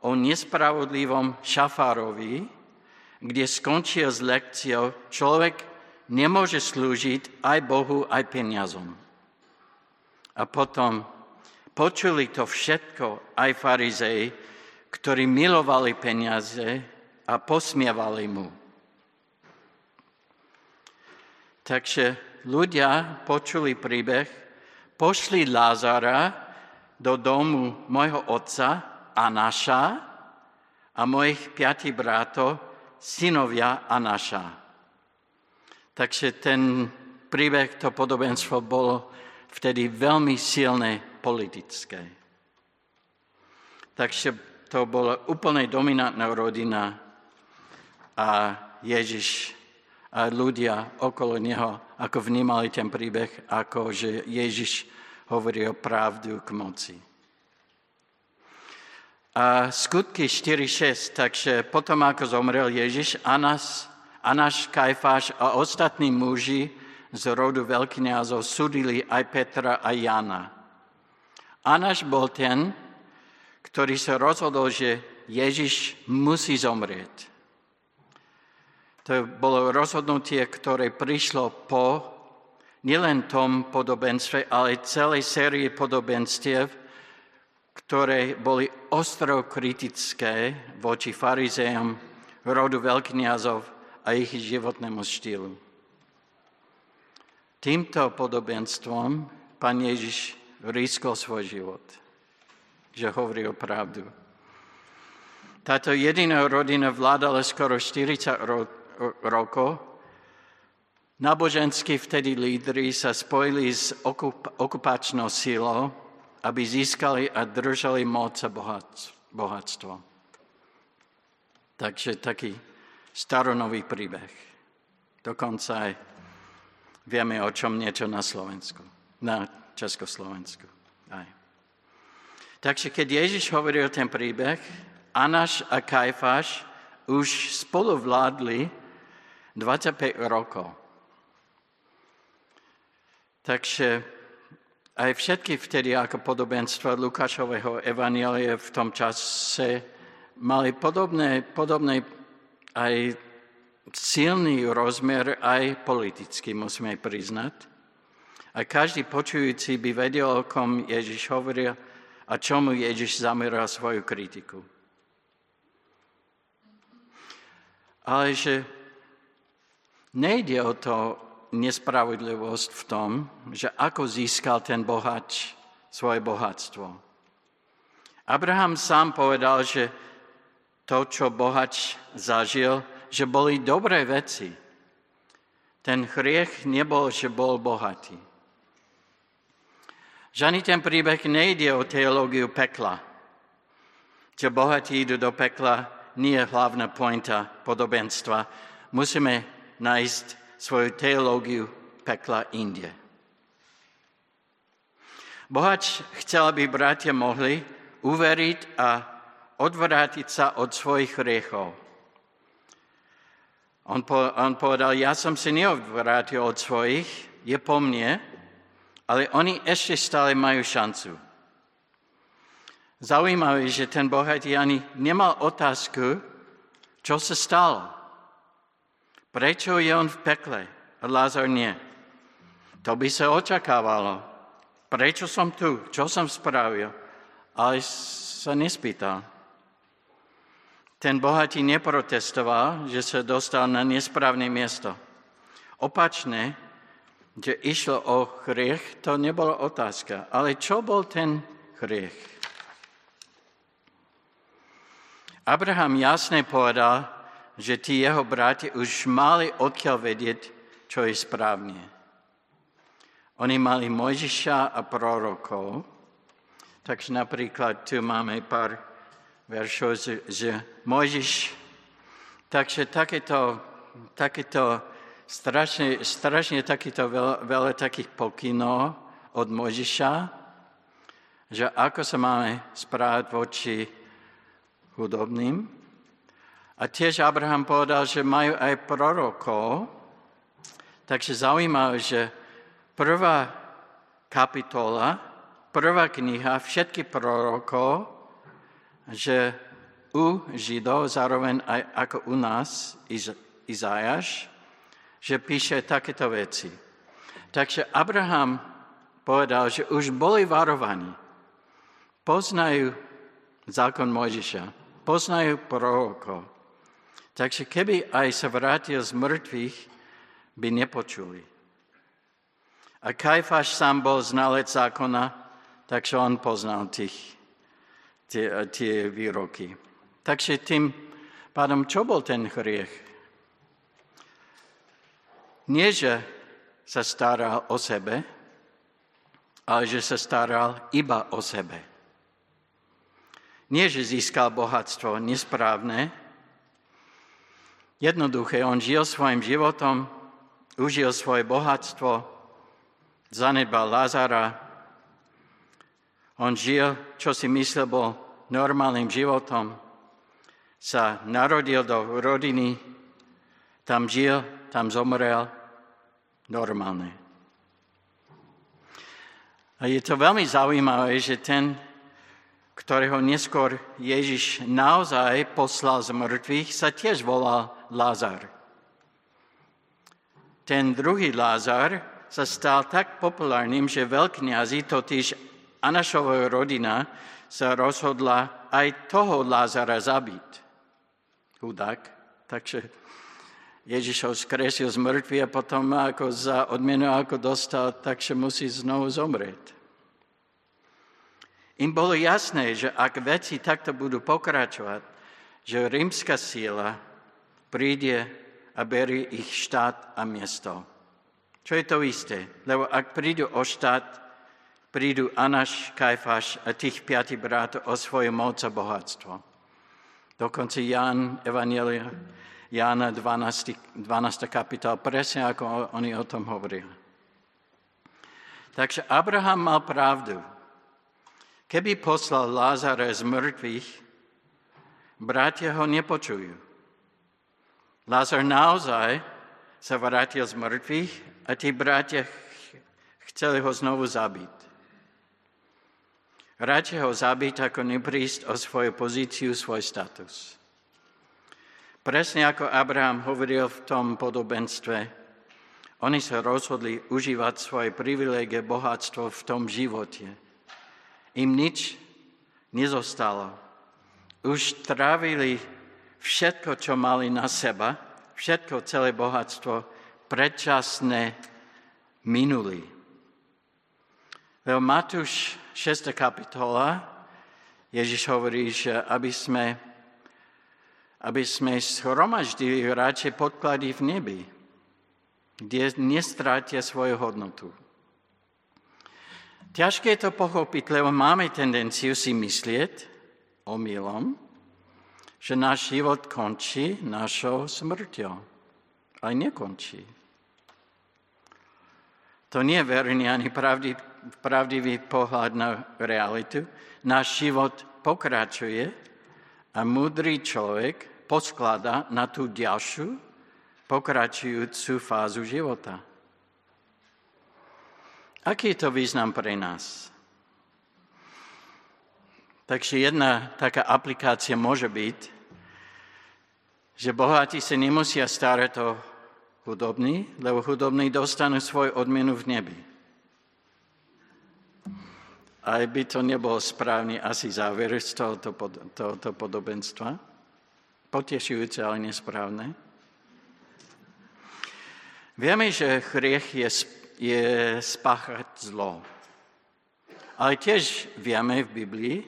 o 0.00 0.16
nespravodlivom 0.16 1.36
šafárovi, 1.44 2.44
kde 3.20 3.44
skončil 3.44 4.08
s 4.08 4.24
lekciou, 4.24 4.96
človek 5.12 5.60
nemôže 6.08 6.58
slúžiť 6.58 7.44
aj 7.44 7.58
Bohu, 7.68 8.08
aj 8.08 8.32
peniazom. 8.32 8.96
A 10.34 10.42
potom 10.48 11.04
počuli 11.76 12.32
to 12.32 12.48
všetko 12.48 13.36
aj 13.36 13.50
farizei, 13.54 14.32
ktorí 14.90 15.28
milovali 15.28 15.94
peniaze 15.94 16.80
a 17.28 17.38
posmievali 17.38 18.26
mu. 18.26 18.48
Takže 21.62 22.18
ľudia 22.50 23.22
počuli 23.22 23.78
príbeh, 23.78 24.26
pošli 24.98 25.46
Lázara 25.46 26.34
do 26.98 27.14
domu 27.14 27.86
môjho 27.86 28.26
otca, 28.26 28.89
Anáša 29.14 29.82
a 30.94 31.02
mojich 31.06 31.52
piatich 31.54 31.94
bratov, 31.94 32.58
synovia 33.00 33.88
Anáša. 33.88 34.44
Takže 35.94 36.40
ten 36.40 36.88
príbeh, 37.30 37.78
to 37.78 37.92
podobenstvo 37.94 38.60
bolo 38.64 39.10
vtedy 39.50 39.90
veľmi 39.90 40.34
silné 40.34 40.98
politické. 41.20 42.00
Takže 43.94 44.28
to 44.70 44.86
bola 44.86 45.28
úplne 45.28 45.66
dominantná 45.66 46.26
rodina 46.30 46.94
a 48.16 48.28
Ježiš 48.80 49.58
a 50.10 50.26
ľudia 50.26 50.98
okolo 51.06 51.38
neho, 51.38 51.94
ako 52.02 52.18
vnímali 52.18 52.66
ten 52.70 52.90
príbeh, 52.90 53.46
ako 53.46 53.94
že 53.94 54.26
Ježiš 54.26 54.90
hovorí 55.30 55.62
o 55.70 55.74
pravdu 55.78 56.42
k 56.42 56.50
moci. 56.50 56.96
A 59.30 59.70
skutky 59.70 60.26
4.6, 60.26 61.14
takže 61.14 61.62
potom 61.62 62.02
ako 62.02 62.26
zomrel 62.26 62.66
Ježiš, 62.66 63.14
Anas, 63.22 63.86
Anáš, 64.26 64.66
Kajfáš 64.74 65.30
a 65.38 65.54
ostatní 65.54 66.10
muži 66.10 66.66
z 67.14 67.22
rodu 67.38 67.62
veľkňazov 67.62 68.42
súdili 68.42 69.06
aj 69.06 69.22
Petra 69.30 69.78
a 69.78 69.94
Jana. 69.94 70.50
Anáš 71.62 72.02
bol 72.02 72.26
ten, 72.26 72.74
ktorý 73.62 73.94
sa 73.94 74.18
rozhodol, 74.18 74.66
že 74.66 74.98
Ježiš 75.30 75.94
musí 76.10 76.58
zomrieť. 76.58 77.30
To 79.06 79.26
bolo 79.26 79.70
rozhodnutie, 79.70 80.42
ktoré 80.42 80.90
prišlo 80.90 81.70
po 81.70 82.02
nielen 82.82 83.30
tom 83.30 83.70
podobenstve, 83.70 84.50
ale 84.50 84.82
celej 84.82 85.22
sérii 85.22 85.70
podobenstiev, 85.70 86.79
ktoré 87.90 88.38
boli 88.38 88.70
ostro 88.94 89.50
kritické 89.50 90.54
voči 90.78 91.10
farizejom, 91.10 91.98
rodu 92.46 92.78
veľkňazov 92.78 93.66
a 94.06 94.14
ich 94.14 94.30
životnému 94.30 95.02
štýlu. 95.02 95.50
Týmto 97.58 98.14
podobenstvom 98.14 99.26
pán 99.58 99.82
Ježiš 99.82 100.38
rískol 100.70 101.18
svoj 101.18 101.42
život, 101.42 101.82
že 102.94 103.10
hovorí 103.10 103.50
o 103.50 103.58
pravdu. 103.58 104.06
Táto 105.66 105.90
jediná 105.90 106.46
rodina 106.46 106.94
vládala 106.94 107.42
skoro 107.42 107.74
40 107.74 108.38
ro- 108.38 108.70
rokov. 109.26 109.82
Naboženskí 111.18 111.98
vtedy 111.98 112.38
lídry 112.38 112.94
sa 112.94 113.10
spojili 113.10 113.66
s 113.66 113.90
okup- 114.06 114.54
okupačnou 114.62 115.26
sílou 115.26 115.99
aby 116.42 116.62
získali 116.66 117.30
a 117.30 117.44
držali 117.44 118.04
moc 118.04 118.40
a 118.44 118.48
bohatstvo. 119.32 119.92
Takže 121.76 122.16
taký 122.16 122.52
staronový 123.12 123.82
príbeh. 123.84 124.32
Dokonca 125.20 125.72
aj 125.88 125.92
vieme 127.08 127.40
o 127.44 127.50
čom 127.52 127.76
niečo 127.76 128.08
na 128.08 128.24
Slovensku, 128.24 128.80
na 129.20 129.44
Československu. 129.76 130.64
Aj. 131.12 131.28
Takže 132.60 132.92
keď 132.92 133.24
Ježiš 133.24 133.52
hovoril 133.52 133.88
ten 133.88 134.08
príbeh, 134.08 134.60
Anáš 135.10 135.66
a 135.66 135.82
Kajfáš 135.82 136.62
už 137.10 137.56
spolu 137.66 137.98
vládli 137.98 138.70
25 139.56 140.14
rokov. 140.30 140.70
Takže 143.42 144.04
aj 144.96 145.10
všetky 145.14 145.54
vtedy 145.56 145.94
ako 145.94 146.18
podobenstva 146.20 146.98
Lukášového 146.98 147.80
evanielie 147.86 148.56
v 148.58 148.68
tom 148.74 148.90
čase 148.90 149.82
mali 150.40 150.72
podobné, 150.72 151.42
podobné 151.42 152.02
aj 152.74 153.14
silný 153.92 154.66
rozmer, 154.70 155.38
aj 155.42 155.82
politický, 155.82 156.54
musíme 156.54 156.96
priznať. 156.96 157.70
A 158.54 158.66
každý 158.66 159.06
počujúci 159.06 159.78
by 159.78 159.90
vedel, 159.94 160.26
o 160.26 160.42
kom 160.42 160.82
Ježiš 160.86 161.30
hovoril 161.30 161.74
a 162.26 162.34
čomu 162.38 162.74
Ježiš 162.74 163.22
zameral 163.22 163.66
svoju 163.70 164.02
kritiku. 164.02 164.58
Ale 168.06 168.34
že 168.34 168.66
nejde 170.18 170.58
o 170.62 170.74
to, 170.74 171.29
nespravodlivosť 171.50 172.70
v 172.70 172.82
tom, 172.86 173.10
že 173.50 173.70
ako 173.74 174.06
získal 174.06 174.62
ten 174.62 174.86
bohač 174.86 175.54
svoje 175.90 176.22
bohatstvo. 176.22 176.86
Abraham 178.30 178.78
sám 178.78 179.10
povedal, 179.10 179.66
že 179.66 179.90
to, 180.86 181.06
čo 181.10 181.34
bohač 181.34 181.98
zažil, 182.14 182.82
že 183.10 183.26
boli 183.26 183.58
dobré 183.58 184.06
veci. 184.06 184.50
Ten 185.82 186.06
hriech 186.06 186.66
nebol, 186.66 187.10
že 187.10 187.26
bol 187.26 187.58
bohatý. 187.58 188.14
Žani 190.30 190.62
ten 190.62 190.78
príbeh 190.78 191.18
nejde 191.26 191.74
o 191.74 191.82
teológiu 191.82 192.54
pekla. 192.54 193.02
Že 194.38 194.48
bohatí 194.54 195.02
idú 195.02 195.18
do 195.18 195.34
pekla, 195.34 195.90
nie 196.22 196.38
je 196.38 196.46
hlavná 196.46 196.86
pointa 196.94 197.50
podobenstva. 197.66 198.46
Musíme 198.94 199.42
nájsť 199.82 200.39
svoju 200.60 200.92
teológiu 200.92 201.64
pekla 202.04 202.44
inde. 202.52 202.92
Bohač 205.48 206.04
chcel, 206.20 206.52
aby 206.52 206.68
bratia 206.68 207.16
mohli 207.16 207.64
uveriť 208.04 208.58
a 208.76 208.88
odvrátiť 209.58 210.26
sa 210.28 210.46
od 210.60 210.70
svojich 210.70 211.16
hriechov. 211.16 211.72
On, 213.90 214.04
po, 214.06 214.30
on 214.36 214.54
povedal, 214.54 214.94
ja 214.94 215.16
som 215.16 215.34
si 215.34 215.50
neodvrátil 215.50 216.38
od 216.38 216.54
svojich, 216.54 217.08
je 217.42 217.58
po 217.58 217.80
mne, 217.82 218.20
ale 219.10 219.26
oni 219.34 219.58
ešte 219.66 219.98
stále 219.98 220.38
majú 220.38 220.62
šancu. 220.62 221.18
Zaujímavé, 223.00 223.64
že 223.66 223.90
ten 223.90 224.06
bohatý 224.06 224.54
ani 224.54 224.78
nemal 224.94 225.40
otázku, 225.40 226.20
čo 227.00 227.16
sa 227.16 227.34
stalo. 227.34 227.99
Prečo 229.30 229.78
je 229.78 229.94
on 229.94 230.10
v 230.10 230.18
pekle 230.26 230.60
a 230.98 231.04
Lázar 231.06 231.46
nie? 231.46 231.70
To 232.82 232.98
by 232.98 233.06
sa 233.06 233.30
očakávalo. 233.30 234.18
Prečo 234.90 235.30
som 235.30 235.54
tu? 235.54 235.86
Čo 235.94 236.10
som 236.10 236.26
spravil? 236.26 236.90
Ale 237.54 237.78
sa 237.82 238.58
nespýtal. 238.58 239.22
Ten 240.98 241.22
bohatý 241.22 241.62
neprotestoval, 241.62 242.90
že 242.90 243.00
sa 243.00 243.20
dostal 243.22 243.70
na 243.70 243.86
nesprávne 243.86 244.50
miesto. 244.50 244.92
Opačne, 245.80 246.58
že 247.38 247.56
išlo 247.64 248.02
o 248.04 248.18
hriech, 248.44 249.00
to 249.00 249.16
nebola 249.16 249.62
otázka. 249.62 250.28
Ale 250.28 250.58
čo 250.58 250.82
bol 250.82 251.06
ten 251.06 251.40
hriech? 251.80 252.12
Abraham 255.46 255.96
jasne 255.96 256.44
povedal, 256.44 257.19
že 257.60 257.76
tí 257.76 258.00
jeho 258.00 258.24
bráti 258.24 258.72
už 258.72 259.04
mali 259.06 259.52
odkiaľ 259.52 259.96
vedieť, 260.00 260.40
čo 260.88 261.04
je 261.04 261.12
správne. 261.12 261.78
Oni 263.40 263.56
mali 263.56 263.88
Mojžiša 263.88 264.72
a 264.72 264.80
prorokov, 264.84 265.84
takže 266.82 267.12
napríklad 267.12 267.84
tu 267.84 268.00
máme 268.00 268.40
pár 268.44 268.76
veršov, 269.48 269.96
že 270.28 270.60
Mojžiš, 270.84 271.52
takže 272.48 272.88
takéto, 272.88 273.60
takéto 274.12 274.80
strašne, 275.30 276.02
strašne 276.02 276.60
takýto 276.66 277.06
veľa, 277.06 277.46
veľa 277.46 277.72
takých 277.78 278.10
pokynov 278.12 278.98
od 279.38 279.48
Mojžiša, 279.48 280.12
že 281.50 281.66
ako 281.70 282.02
sa 282.02 282.18
máme 282.18 282.74
správať 282.74 283.24
voči 283.30 283.76
chudobným. 284.94 285.79
A 286.80 286.88
tiež 286.88 287.20
Abraham 287.20 287.68
povedal, 287.68 288.08
že 288.08 288.24
majú 288.24 288.56
aj 288.56 288.88
prorokov, 288.88 289.84
takže 291.04 291.36
zaujímavé, 291.36 292.00
že 292.00 292.32
prvá 292.96 293.52
kapitola, 294.32 295.20
prvá 295.76 296.08
kniha, 296.08 296.56
všetky 296.56 297.04
prorokov, 297.04 298.08
že 299.12 299.52
u 300.16 300.40
Židov, 300.56 301.12
zároveň 301.12 301.60
aj 301.68 301.80
ako 301.94 302.16
u 302.32 302.34
nás, 302.40 302.96
Izajáš, 303.68 304.48
že 305.20 305.36
píše 305.36 305.84
takéto 305.84 306.32
veci. 306.32 306.72
Takže 307.52 307.92
Abraham 307.92 308.56
povedal, 309.20 309.68
že 309.68 309.84
už 309.92 310.16
boli 310.16 310.48
varovaní. 310.48 311.12
Poznajú 312.24 312.96
zákon 313.68 314.08
Mojžiša, 314.08 314.64
poznajú 315.04 315.60
prorokov. 315.68 316.59
Takže 317.40 317.64
keby 317.64 318.12
aj 318.12 318.36
sa 318.36 318.52
vrátil 318.52 319.00
z 319.00 319.16
mŕtvych, 319.16 319.76
by 320.60 320.68
nepočuli. 320.76 321.40
A 323.00 323.16
Kajfáš 323.16 323.72
sám 323.72 324.04
bol 324.04 324.20
znalec 324.20 324.68
zákona, 324.68 325.32
takže 325.88 326.20
on 326.20 326.36
poznal 326.36 326.92
tých, 326.92 327.16
tie, 328.28 328.68
tie 328.68 329.08
výroky. 329.08 329.72
Takže 330.20 330.60
tým 330.60 330.92
pádom, 331.56 331.88
čo 331.88 332.04
bol 332.04 332.20
ten 332.20 332.44
hriech? 332.44 332.92
Nie, 335.72 335.96
že 335.96 336.20
sa 336.84 337.00
staral 337.00 337.64
o 337.72 337.80
sebe, 337.80 338.20
ale 339.64 339.88
že 339.88 340.04
sa 340.04 340.20
staral 340.20 340.92
iba 340.92 341.32
o 341.32 341.40
sebe. 341.40 341.80
Nie, 343.72 343.88
že 343.88 344.04
získal 344.04 344.52
bohatstvo 344.52 345.16
nesprávne. 345.16 346.12
Jednoduché, 348.00 348.64
on 348.64 348.80
žil 348.80 349.04
svojim 349.04 349.44
životom, 349.44 350.08
užil 350.80 351.12
svoje 351.12 351.44
bohatstvo, 351.44 352.24
zanedbal 353.28 353.92
Lázara. 353.92 354.56
On 356.40 356.56
žil, 356.56 356.96
čo 357.20 357.36
si 357.36 357.44
myslel, 357.44 357.84
bol 357.84 358.16
normálnym 358.48 359.04
životom. 359.12 359.76
Sa 360.80 361.20
narodil 361.28 361.84
do 361.84 362.24
rodiny, 362.24 362.80
tam 363.84 364.08
žil, 364.08 364.40
tam 364.72 364.88
zomrel, 364.88 365.44
normálne. 366.48 367.12
A 369.80 369.88
je 369.88 370.00
to 370.00 370.16
veľmi 370.16 370.48
zaujímavé, 370.48 371.20
že 371.20 371.36
ten, 371.36 371.76
ktorého 372.80 373.20
neskôr 373.20 373.76
Ježiš 374.00 374.64
naozaj 374.64 375.52
poslal 375.52 376.00
z 376.00 376.16
mŕtvych, 376.16 376.68
sa 376.72 376.88
tiež 376.88 377.20
volal 377.20 377.68
Lázar. 377.92 378.48
Ten 380.64 380.96
druhý 380.96 381.36
Lázar 381.36 382.00
sa 382.32 382.48
stal 382.48 382.88
tak 382.88 383.20
populárnym, 383.20 383.84
že 383.84 384.08
veľkňazi, 384.08 384.88
totiž 384.88 385.26
Anašová 385.84 386.48
rodina, 386.48 387.04
sa 387.50 387.76
rozhodla 387.76 388.70
aj 388.72 389.10
toho 389.12 389.44
Lázara 389.44 390.00
zabiť. 390.00 390.48
Chudák. 391.60 392.00
Takže 392.48 392.88
Ježišov 393.84 394.38
skresil 394.38 394.88
z 394.88 394.96
mŕtvy 394.96 395.44
a 395.44 395.52
potom 395.52 395.92
ako 395.92 396.32
za 396.32 396.70
odmenu, 396.72 397.12
ako 397.12 397.36
dostal, 397.36 397.92
takže 397.92 398.32
musí 398.38 398.70
znovu 398.70 399.10
zomrieť. 399.10 399.79
Im 401.80 401.96
bolo 401.96 402.12
jasné, 402.12 402.76
že 402.76 402.92
ak 402.92 403.24
veci 403.24 403.56
takto 403.56 403.96
budú 403.96 404.20
pokračovať, 404.20 405.00
že 405.64 405.88
rímska 405.88 406.36
síla 406.36 407.00
príde 407.72 408.28
a 408.76 408.84
berie 408.84 409.28
ich 409.32 409.48
štát 409.48 410.12
a 410.12 410.22
miesto. 410.28 410.84
Čo 411.64 411.72
je 411.80 411.84
to 411.84 412.04
isté? 412.04 412.38
Lebo 412.68 412.84
ak 412.84 413.16
prídu 413.16 413.48
o 413.48 413.64
štát, 413.64 414.20
prídu 414.92 415.32
Anaš, 415.36 415.92
Kajfáš 415.96 416.60
a 416.66 416.76
tých 416.76 417.00
piatich 417.00 417.40
brátov 417.40 417.86
o 417.88 417.94
svoju 417.96 418.32
moc 418.34 418.60
a 418.60 418.68
bohatstvo. 418.68 419.32
Dokonca 420.36 420.80
Ján, 420.80 421.40
Evangelia, 421.44 422.10
Jána 422.72 423.10
12, 423.10 423.98
12. 424.04 424.46
kapitál, 424.48 424.96
presne 424.96 425.44
ako 425.44 425.92
oni 425.92 426.16
o 426.16 426.24
tom 426.24 426.44
hovorili. 426.48 426.88
Takže 428.74 429.04
Abraham 429.08 429.60
mal 429.60 429.80
pravdu. 429.82 430.40
Keby 431.70 432.02
poslal 432.02 432.50
Lázara 432.50 433.06
z 433.14 433.22
mŕtvych, 433.22 433.86
bratia 435.22 435.70
ho 435.78 435.86
nepočujú. 435.86 436.50
Lázar 438.10 438.42
naozaj 438.42 439.22
sa 439.78 439.94
vrátil 439.94 440.42
z 440.42 440.58
mŕtvych 440.58 441.12
a 441.46 441.54
tí 441.54 441.70
bratia 441.70 442.26
chceli 443.30 443.62
ho 443.62 443.70
znovu 443.70 444.02
zabiť. 444.02 444.50
Radšej 446.58 447.00
ho 447.06 447.14
zabiť, 447.14 447.70
ako 447.70 447.86
neprísť 447.86 448.50
o 448.50 448.58
svoju 448.58 448.90
pozíciu, 448.90 449.54
svoj 449.54 449.80
status. 449.80 450.58
Presne 452.02 452.50
ako 452.50 452.66
Abraham 452.66 453.22
hovoril 453.22 453.70
v 453.70 453.80
tom 453.86 454.18
podobenstve, 454.18 455.06
oni 456.02 456.18
sa 456.18 456.42
rozhodli 456.42 456.98
užívať 456.98 457.54
svoje 457.56 457.88
privilégie, 457.94 458.58
bohatstvo 458.58 459.30
v 459.30 459.40
tom 459.46 459.70
živote. 459.70 460.49
Im 461.34 461.54
nič 461.54 461.94
nezostalo. 462.74 463.54
Už 464.42 464.82
trávili 464.82 465.60
všetko, 466.18 466.76
čo 466.80 466.96
mali 466.96 467.30
na 467.30 467.46
seba, 467.46 467.94
všetko, 468.34 468.86
celé 468.88 469.12
bohatstvo, 469.12 469.84
predčasné 470.30 471.34
minulý. 472.24 472.80
Lebo 474.64 474.80
Matúš 474.80 475.58
6. 475.74 476.12
kapitola, 476.12 477.02
Ježiš 477.90 478.30
hovorí, 478.30 478.70
že 478.70 478.94
aby 479.10 479.32
sme, 479.34 479.74
aby 481.26 481.42
sme 481.42 481.80
schromaždili 481.82 482.86
radšej 482.86 483.32
podklady 483.34 483.90
v 483.90 484.00
nebi, 484.06 484.40
kde 485.58 485.98
nestrátia 485.98 486.80
svoju 486.80 487.18
hodnotu. 487.18 487.68
Ťažké 489.70 490.18
je 490.18 490.26
to 490.26 490.30
pochopiť, 490.34 490.98
lebo 490.98 491.14
máme 491.14 491.46
tendenciu 491.54 492.18
si 492.18 492.34
myslieť 492.34 493.06
omylom, 493.70 494.34
že 495.38 495.54
náš 495.54 495.94
život 495.94 496.26
končí 496.26 496.98
našou 497.06 497.70
smrťou. 497.70 498.34
Ale 499.22 499.32
nekončí. 499.38 500.02
To 502.50 502.66
nie 502.66 502.82
je 502.82 502.88
verný 502.90 503.30
ani 503.30 503.46
pravdivý, 503.54 503.94
pravdivý 504.42 504.98
pohľad 504.98 505.54
na 505.54 505.86
realitu. 506.02 506.66
Náš 507.06 507.46
život 507.46 508.02
pokračuje 508.02 508.90
a 509.70 509.80
múdry 509.86 510.42
človek 510.42 511.30
posklada 511.30 512.10
na 512.10 512.26
tú 512.26 512.50
ďalšiu, 512.50 513.06
pokračujúcu 513.86 514.92
fázu 514.98 515.46
života. 515.46 516.09
Aký 518.40 518.72
je 518.72 518.80
to 518.80 518.88
význam 518.88 519.36
pre 519.36 519.52
nás? 519.52 520.08
Takže 522.64 523.02
jedna 523.02 523.52
taká 523.60 523.82
aplikácia 523.82 524.56
môže 524.56 524.88
byť, 524.88 525.18
že 526.96 527.10
bohatí 527.12 527.60
sa 527.60 527.76
nemusia 527.76 528.24
starať 528.24 528.72
o 528.80 528.88
chudobní, 529.68 530.24
lebo 530.40 530.64
chudobní 530.64 531.12
dostanú 531.12 531.60
svoj 531.60 531.92
odmenu 531.92 532.32
v 532.32 532.46
nebi. 532.46 532.78
Aj 535.60 535.84
by 535.84 536.02
to 536.08 536.24
nebol 536.24 536.56
správny 536.56 537.20
asi 537.20 537.52
záver 537.52 537.92
z 538.00 538.16
tohoto, 538.16 538.56
tohoto 538.96 539.36
podobenstva. 539.36 540.16
Potešujúce, 541.12 541.84
ale 541.84 542.08
nesprávne. 542.08 542.72
Vieme, 545.36 545.68
že 545.68 546.00
hriech 546.16 546.54
je, 546.54 546.68
je 547.20 547.76
spáchať 547.84 548.72
zlo. 548.72 549.04
Ale 550.40 550.56
tiež 550.56 551.12
vieme 551.20 551.60
v 551.60 551.84
Biblii, 551.84 552.18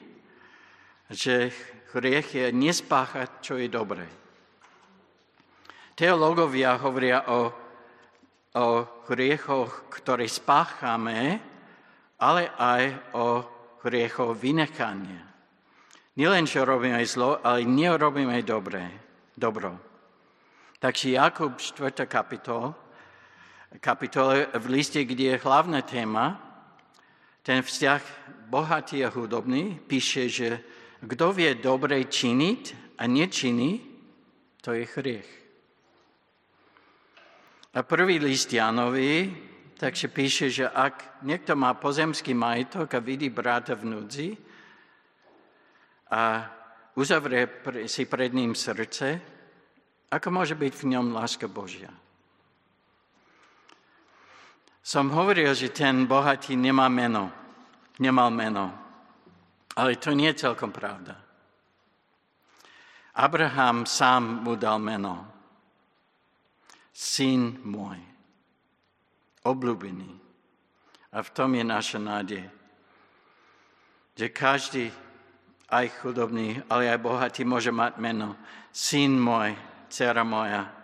že 1.09 1.49
hriech 1.97 2.29
je 2.37 2.47
nespáchať, 2.53 3.29
čo 3.41 3.57
je 3.57 3.65
dobré. 3.73 4.05
Teológovia 5.97 6.77
hovoria 6.77 7.25
o, 7.25 7.49
o 8.53 8.67
hriechoch, 9.09 9.89
ktoré 9.89 10.29
spáchame, 10.29 11.41
ale 12.21 12.53
aj 12.53 12.83
o 13.17 13.27
hriechoch 13.81 14.37
vynechania. 14.37 15.25
Nielen, 16.13 16.45
že 16.45 16.61
robíme 16.61 17.01
zlo, 17.09 17.41
ale 17.41 17.65
nerobíme 17.65 18.45
dobré, 18.45 18.85
dobro. 19.33 19.73
Takže 20.77 21.17
Jakub 21.17 21.57
4. 21.57 22.05
kapitol, 22.05 22.77
kapitole 23.79 24.47
v 24.53 24.65
liste, 24.69 25.01
kde 25.05 25.23
je 25.23 25.43
hlavná 25.43 25.81
téma, 25.81 26.37
ten 27.43 27.63
vzťah 27.63 28.01
bohatý 28.47 29.05
a 29.05 29.09
hudobný, 29.09 29.79
píše, 29.87 30.29
že 30.29 30.49
kto 31.03 31.33
vie 31.33 31.55
dobre 31.59 32.05
činiť 32.07 32.61
a 32.97 33.03
nečiní, 33.09 33.81
to 34.63 34.71
je 34.71 34.87
hriech. 34.87 35.29
A 37.73 37.83
prvý 37.83 38.21
list 38.21 38.53
Janovi 38.53 39.33
takže 39.83 40.07
píše, 40.07 40.47
že 40.47 40.65
ak 40.69 41.27
niekto 41.27 41.59
má 41.59 41.75
pozemský 41.75 42.31
majetok 42.31 42.93
a 42.95 43.03
vidí 43.03 43.27
brata 43.27 43.75
v 43.75 43.83
núdzi 43.83 44.29
a 46.07 46.47
uzavrie 46.95 47.51
si 47.91 48.07
pred 48.07 48.31
ním 48.31 48.55
srdce, 48.55 49.19
ako 50.07 50.27
môže 50.31 50.55
byť 50.55 50.73
v 50.77 50.87
ňom 50.95 51.11
láska 51.11 51.51
Božia? 51.51 51.91
Som 54.83 55.15
hovoril, 55.15 55.55
že 55.55 55.71
ten 55.71 56.03
bohatý 56.03 56.59
nemá 56.59 56.91
meno, 56.91 57.31
nemal 58.03 58.27
meno. 58.35 58.67
Ale 59.79 59.95
to 59.95 60.11
nie 60.11 60.27
je 60.35 60.43
celkom 60.43 60.75
pravda. 60.75 61.15
Abraham 63.15 63.87
sám 63.87 64.43
mu 64.43 64.59
dal 64.59 64.83
meno. 64.83 65.23
Syn 66.93 67.63
môj 67.63 67.97
obľúbený. 69.47 70.11
A 71.13 71.21
v 71.21 71.29
tom 71.31 71.53
je 71.53 71.63
naša 71.63 71.99
nádej. 72.01 72.45
Že 74.17 74.27
každý, 74.29 74.85
aj 75.69 75.89
chudobný, 76.01 76.61
ale 76.69 76.89
aj 76.89 76.99
bohatý, 77.01 77.41
môže 77.45 77.71
mať 77.73 77.97
meno. 77.97 78.37
Syn 78.69 79.17
môj, 79.17 79.53
dcera 79.89 80.21
moja. 80.25 80.82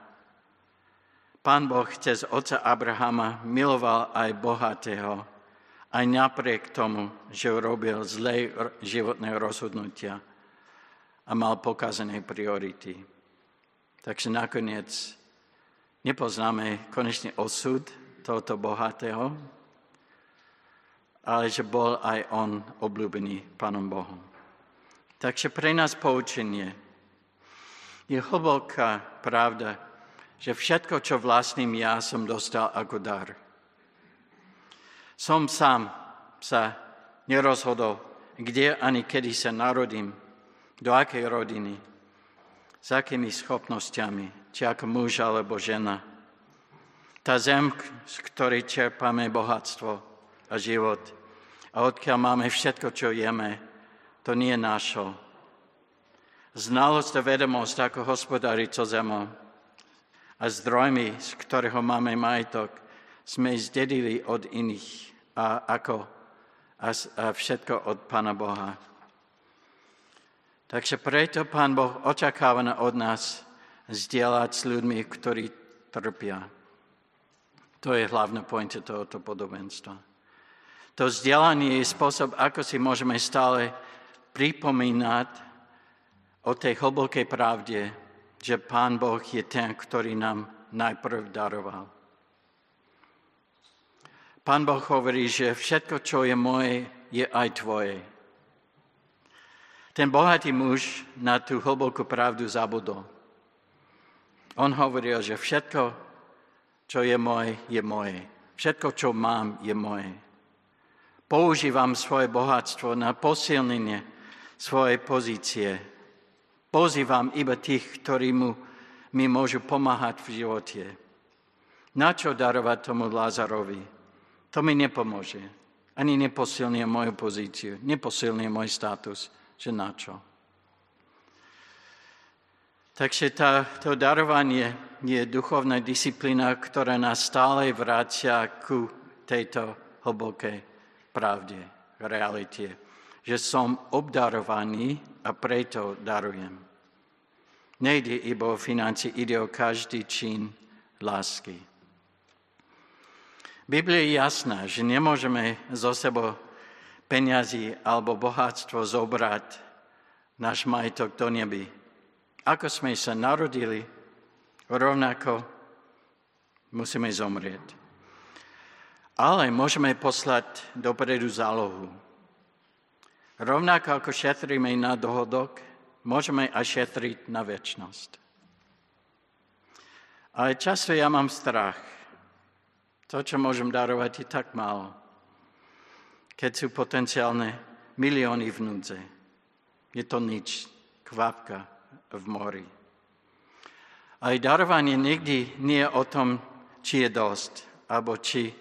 Pán 1.39 1.71
Boh 1.71 1.87
cez 2.03 2.27
oca 2.27 2.59
Abrahama 2.59 3.39
miloval 3.47 4.11
aj 4.11 4.29
bohatého, 4.35 5.23
aj 5.89 6.05
napriek 6.05 6.75
tomu, 6.75 7.07
že 7.31 7.47
urobil 7.47 8.03
zlé 8.03 8.51
životné 8.83 9.39
rozhodnutia 9.39 10.19
a 11.23 11.31
mal 11.31 11.63
pokazené 11.63 12.19
priority. 12.19 12.99
Takže 14.03 14.27
nakoniec 14.27 15.15
nepoznáme 16.03 16.91
konečný 16.91 17.31
osud 17.39 17.87
tohoto 18.19 18.59
bohatého, 18.59 19.31
ale 21.23 21.47
že 21.47 21.63
bol 21.63 22.03
aj 22.03 22.19
on 22.35 22.59
obľúbený 22.83 23.55
Pánom 23.55 23.87
Bohom. 23.87 24.19
Takže 25.19 25.51
pre 25.51 25.71
nás 25.71 25.95
poučenie 25.95 26.71
je 28.11 28.19
hlboká 28.19 28.99
pravda, 29.23 29.88
že 30.39 30.55
všetko, 30.55 31.03
čo 31.03 31.19
vlastným 31.19 31.75
ja 31.75 31.99
som 31.99 32.23
dostal 32.23 32.71
ako 32.71 32.97
dar. 33.03 33.35
Som 35.19 35.51
sám 35.51 35.91
sa 36.39 36.79
nerozhodol, 37.27 37.99
kde 38.39 38.79
ani 38.79 39.03
kedy 39.03 39.35
sa 39.35 39.51
narodím, 39.51 40.15
do 40.79 40.95
akej 40.95 41.27
rodiny, 41.27 41.75
s 42.79 42.89
akými 42.95 43.27
schopnosťami, 43.27 44.55
či 44.55 44.63
ako 44.63 44.87
muž 44.87 45.19
alebo 45.19 45.59
žena. 45.59 45.99
Tá 47.19 47.35
zem, 47.35 47.67
z 48.07 48.15
ktorej 48.31 48.63
čerpáme 48.63 49.27
bohatstvo 49.27 49.91
a 50.47 50.55
život 50.55 51.03
a 51.75 51.83
odkiaľ 51.83 52.17
máme 52.17 52.47
všetko, 52.47 52.95
čo 52.95 53.11
jeme, 53.11 53.59
to 54.23 54.31
nie 54.39 54.55
je 54.55 54.63
našo. 54.63 55.05
Znalosť 56.55 57.19
a 57.19 57.21
vedomosť, 57.27 57.91
ako 57.91 58.07
hospodáriť 58.07 58.69
so 58.71 58.87
zemou 58.87 59.27
a 60.39 60.45
zdrojmi, 60.47 61.19
z 61.19 61.29
ktorého 61.35 61.83
máme 61.83 62.15
majetok, 62.15 62.71
sme 63.27 63.59
zdedili 63.59 64.23
od 64.23 64.47
iných 64.49 64.87
a 65.35 65.67
ako 65.67 66.07
a, 66.79 66.89
a 66.89 67.23
všetko 67.35 67.91
od 67.91 67.97
Pána 68.07 68.33
Boha. 68.33 68.79
Takže 70.69 70.97
preto 70.97 71.43
Pán 71.43 71.75
Boh 71.75 71.91
očakáva 72.07 72.63
od 72.79 72.95
nás 72.95 73.43
zdieľať 73.91 74.49
s 74.53 74.63
ľuďmi, 74.63 74.97
ktorí 75.05 75.45
trpia. 75.91 76.45
To 77.83 77.95
je 77.95 78.07
hlavná 78.07 78.45
pointa 78.45 78.79
tohoto 78.79 79.19
podobenstva. 79.19 79.95
To 80.99 81.07
vzdelanie 81.07 81.79
je 81.79 81.87
spôsob, 81.87 82.35
ako 82.35 82.59
si 82.59 82.75
môžeme 82.75 83.15
stále 83.15 83.71
pripomínať 84.35 85.31
o 86.43 86.51
tej 86.51 86.75
hlbokej 86.75 87.23
pravde, 87.23 87.87
že 88.39 88.57
Pán 88.57 88.97
Boh 88.97 89.19
je 89.19 89.43
ten, 89.43 89.75
ktorý 89.75 90.15
nám 90.15 90.47
najprv 90.71 91.31
daroval. 91.31 91.85
Pán 94.43 94.65
Boh 94.65 94.81
hovorí, 94.81 95.29
že 95.29 95.53
všetko, 95.53 96.01
čo 96.01 96.23
je 96.23 96.33
moje, 96.33 96.87
je 97.11 97.27
aj 97.27 97.49
tvoje. 97.59 97.99
Ten 99.93 100.07
bohatý 100.07 100.55
muž 100.55 101.03
na 101.19 101.43
tú 101.43 101.59
hlbokú 101.59 102.07
pravdu 102.07 102.47
zabudol. 102.47 103.03
On 104.55 104.71
hovoril, 104.71 105.19
že 105.19 105.35
všetko, 105.35 105.83
čo 106.87 106.99
je 107.03 107.17
moje, 107.19 107.59
je 107.67 107.81
moje. 107.83 108.19
Všetko, 108.55 108.87
čo 108.95 109.11
mám, 109.11 109.59
je 109.61 109.75
moje. 109.75 110.09
Používam 111.29 111.93
svoje 111.93 112.25
bohatstvo 112.25 112.97
na 112.97 113.13
posilnenie 113.13 114.01
svojej 114.57 114.97
pozície. 114.97 115.71
Pozývam 116.69 117.33
iba 117.33 117.57
tých, 117.57 118.01
ktorí 118.01 118.29
mu, 118.29 118.53
mi 119.17 119.25
môžu 119.25 119.65
pomáhať 119.65 120.21
v 120.21 120.29
živote. 120.41 120.83
Na 121.97 122.13
darovať 122.13 122.93
tomu 122.93 123.09
Lázarovi? 123.09 123.81
To 124.53 124.61
mi 124.61 124.77
nepomôže. 124.77 125.41
Ani 125.97 126.15
neposilnie 126.15 126.85
moju 126.85 127.11
pozíciu, 127.17 127.81
neposilnie 127.81 128.47
môj 128.47 128.69
status, 128.71 129.33
že 129.59 129.73
na. 129.73 130.15
Takže 132.95 133.31
tá, 133.31 133.67
to 133.79 133.95
darovanie 133.95 134.75
je 135.03 135.23
duchovná 135.27 135.79
disciplína, 135.79 136.55
ktorá 136.55 136.99
nás 136.99 137.27
stále 137.27 137.71
vrácia 137.75 138.47
ku 138.59 138.87
tejto 139.27 139.75
hlbokej 140.03 140.69
pravde, 141.11 141.59
realite. 141.99 142.88
Že 143.23 143.37
som 143.37 143.77
obdarovaný 143.91 144.99
a 145.23 145.35
preto 145.35 145.99
darujem. 145.99 146.55
Nejde 147.79 148.15
iba 148.27 148.55
o 148.55 148.59
financie, 148.59 149.15
ide 149.15 149.39
o 149.39 149.47
každý 149.47 150.03
čin 150.03 150.51
lásky. 150.99 151.55
Biblia 153.69 154.01
je 154.01 154.17
jasná, 154.17 154.67
že 154.67 154.81
nemôžeme 154.83 155.55
zo 155.71 155.93
sebou 155.93 156.35
peniazy 157.07 157.77
alebo 157.85 158.17
bohatstvo 158.17 158.81
zobrať 158.83 159.61
náš 160.41 160.65
majetok 160.65 161.15
do 161.15 161.29
neby 161.29 161.79
ako 162.49 162.65
sme 162.65 162.97
sa 162.97 163.13
narodili, 163.13 163.85
rovnako 164.65 165.45
musíme 166.73 167.05
zomrieť. 167.13 167.77
Ale 169.21 169.53
môžeme 169.53 169.93
poslať 169.93 170.65
dopredu 170.73 171.29
zálohu. 171.29 171.93
Rovnako 173.39 174.03
ako 174.03 174.11
šetríme 174.11 174.75
na 174.75 174.99
dohodok, 174.99 175.63
môžeme 176.03 176.51
aj 176.51 176.65
šetriť 176.67 177.17
na 177.31 177.39
väčnosť. 177.47 178.19
Ale 180.35 180.59
často 180.59 180.91
ja 180.91 181.07
mám 181.07 181.31
strach. 181.31 181.79
To, 183.07 183.23
čo 183.23 183.39
môžem 183.39 183.71
darovať, 183.71 184.11
je 184.21 184.27
tak 184.27 184.53
málo. 184.53 184.91
Keď 186.35 186.51
sú 186.51 186.67
potenciálne 186.69 187.55
milióny 187.95 188.47
v 188.51 188.59
núdze. 188.59 188.99
Je 189.95 190.03
to 190.03 190.19
nič, 190.19 190.67
kvapka 191.07 191.63
v 192.11 192.25
mori. 192.27 192.65
Aj 194.19 194.35
darovanie 194.35 194.99
nikdy 194.99 195.63
nie 195.63 195.79
je 195.79 195.89
o 195.89 196.03
tom 196.03 196.43
či 196.83 197.07
je 197.07 197.09
dosť, 197.11 197.53
alebo 197.87 198.19
či 198.19 198.51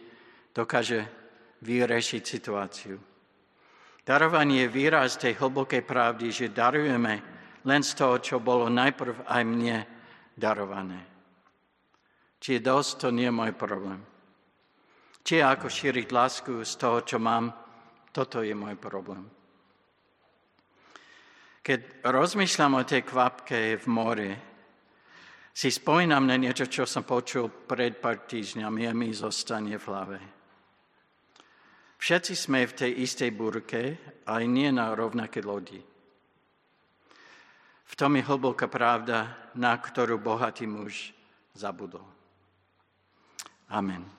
dokáže 0.54 1.02
vyriešiť 1.62 2.22
situáciu. 2.22 3.07
Darovanie 4.08 4.64
je 4.64 4.72
výraz 4.72 5.20
tej 5.20 5.36
hlbokej 5.36 5.84
pravdy, 5.84 6.32
že 6.32 6.48
darujeme 6.48 7.20
len 7.68 7.84
z 7.84 7.92
toho, 7.92 8.16
čo 8.24 8.40
bolo 8.40 8.72
najprv 8.72 9.28
aj 9.28 9.42
mne 9.44 9.84
darované. 10.32 11.04
Či 12.40 12.56
je 12.56 12.64
dosť, 12.64 13.04
to 13.04 13.08
nie 13.12 13.28
je 13.28 13.36
môj 13.36 13.52
problém. 13.52 14.00
Či 15.20 15.44
je 15.44 15.44
ako 15.44 15.68
šíriť 15.68 16.08
lásku 16.08 16.64
z 16.64 16.72
toho, 16.80 17.04
čo 17.04 17.20
mám, 17.20 17.52
toto 18.08 18.40
je 18.40 18.56
môj 18.56 18.80
problém. 18.80 19.28
Keď 21.60 22.08
rozmýšľam 22.08 22.80
o 22.80 22.88
tej 22.88 23.04
kvapke 23.04 23.76
v 23.76 23.86
mori, 23.92 24.32
si 25.52 25.68
spomínam 25.68 26.24
na 26.24 26.40
niečo, 26.40 26.64
čo 26.64 26.88
som 26.88 27.04
počul 27.04 27.52
pred 27.52 28.00
pár 28.00 28.24
týždňami 28.24 28.88
a 28.88 28.96
mi 28.96 29.12
zostane 29.12 29.76
v 29.76 29.84
hlave. 29.84 30.37
Všetci 31.98 32.34
sme 32.38 32.62
v 32.62 32.76
tej 32.78 32.92
istej 33.02 33.30
burke, 33.34 33.82
aj 34.22 34.42
nie 34.46 34.70
na 34.70 34.94
rovnaké 34.94 35.42
lodi. 35.42 35.82
V 37.88 37.94
tom 37.96 38.14
je 38.14 38.22
hlboká 38.22 38.70
pravda, 38.70 39.50
na 39.58 39.74
ktorú 39.74 40.22
bohatý 40.22 40.68
muž 40.68 41.10
zabudol. 41.58 42.06
Amen. 43.68 44.17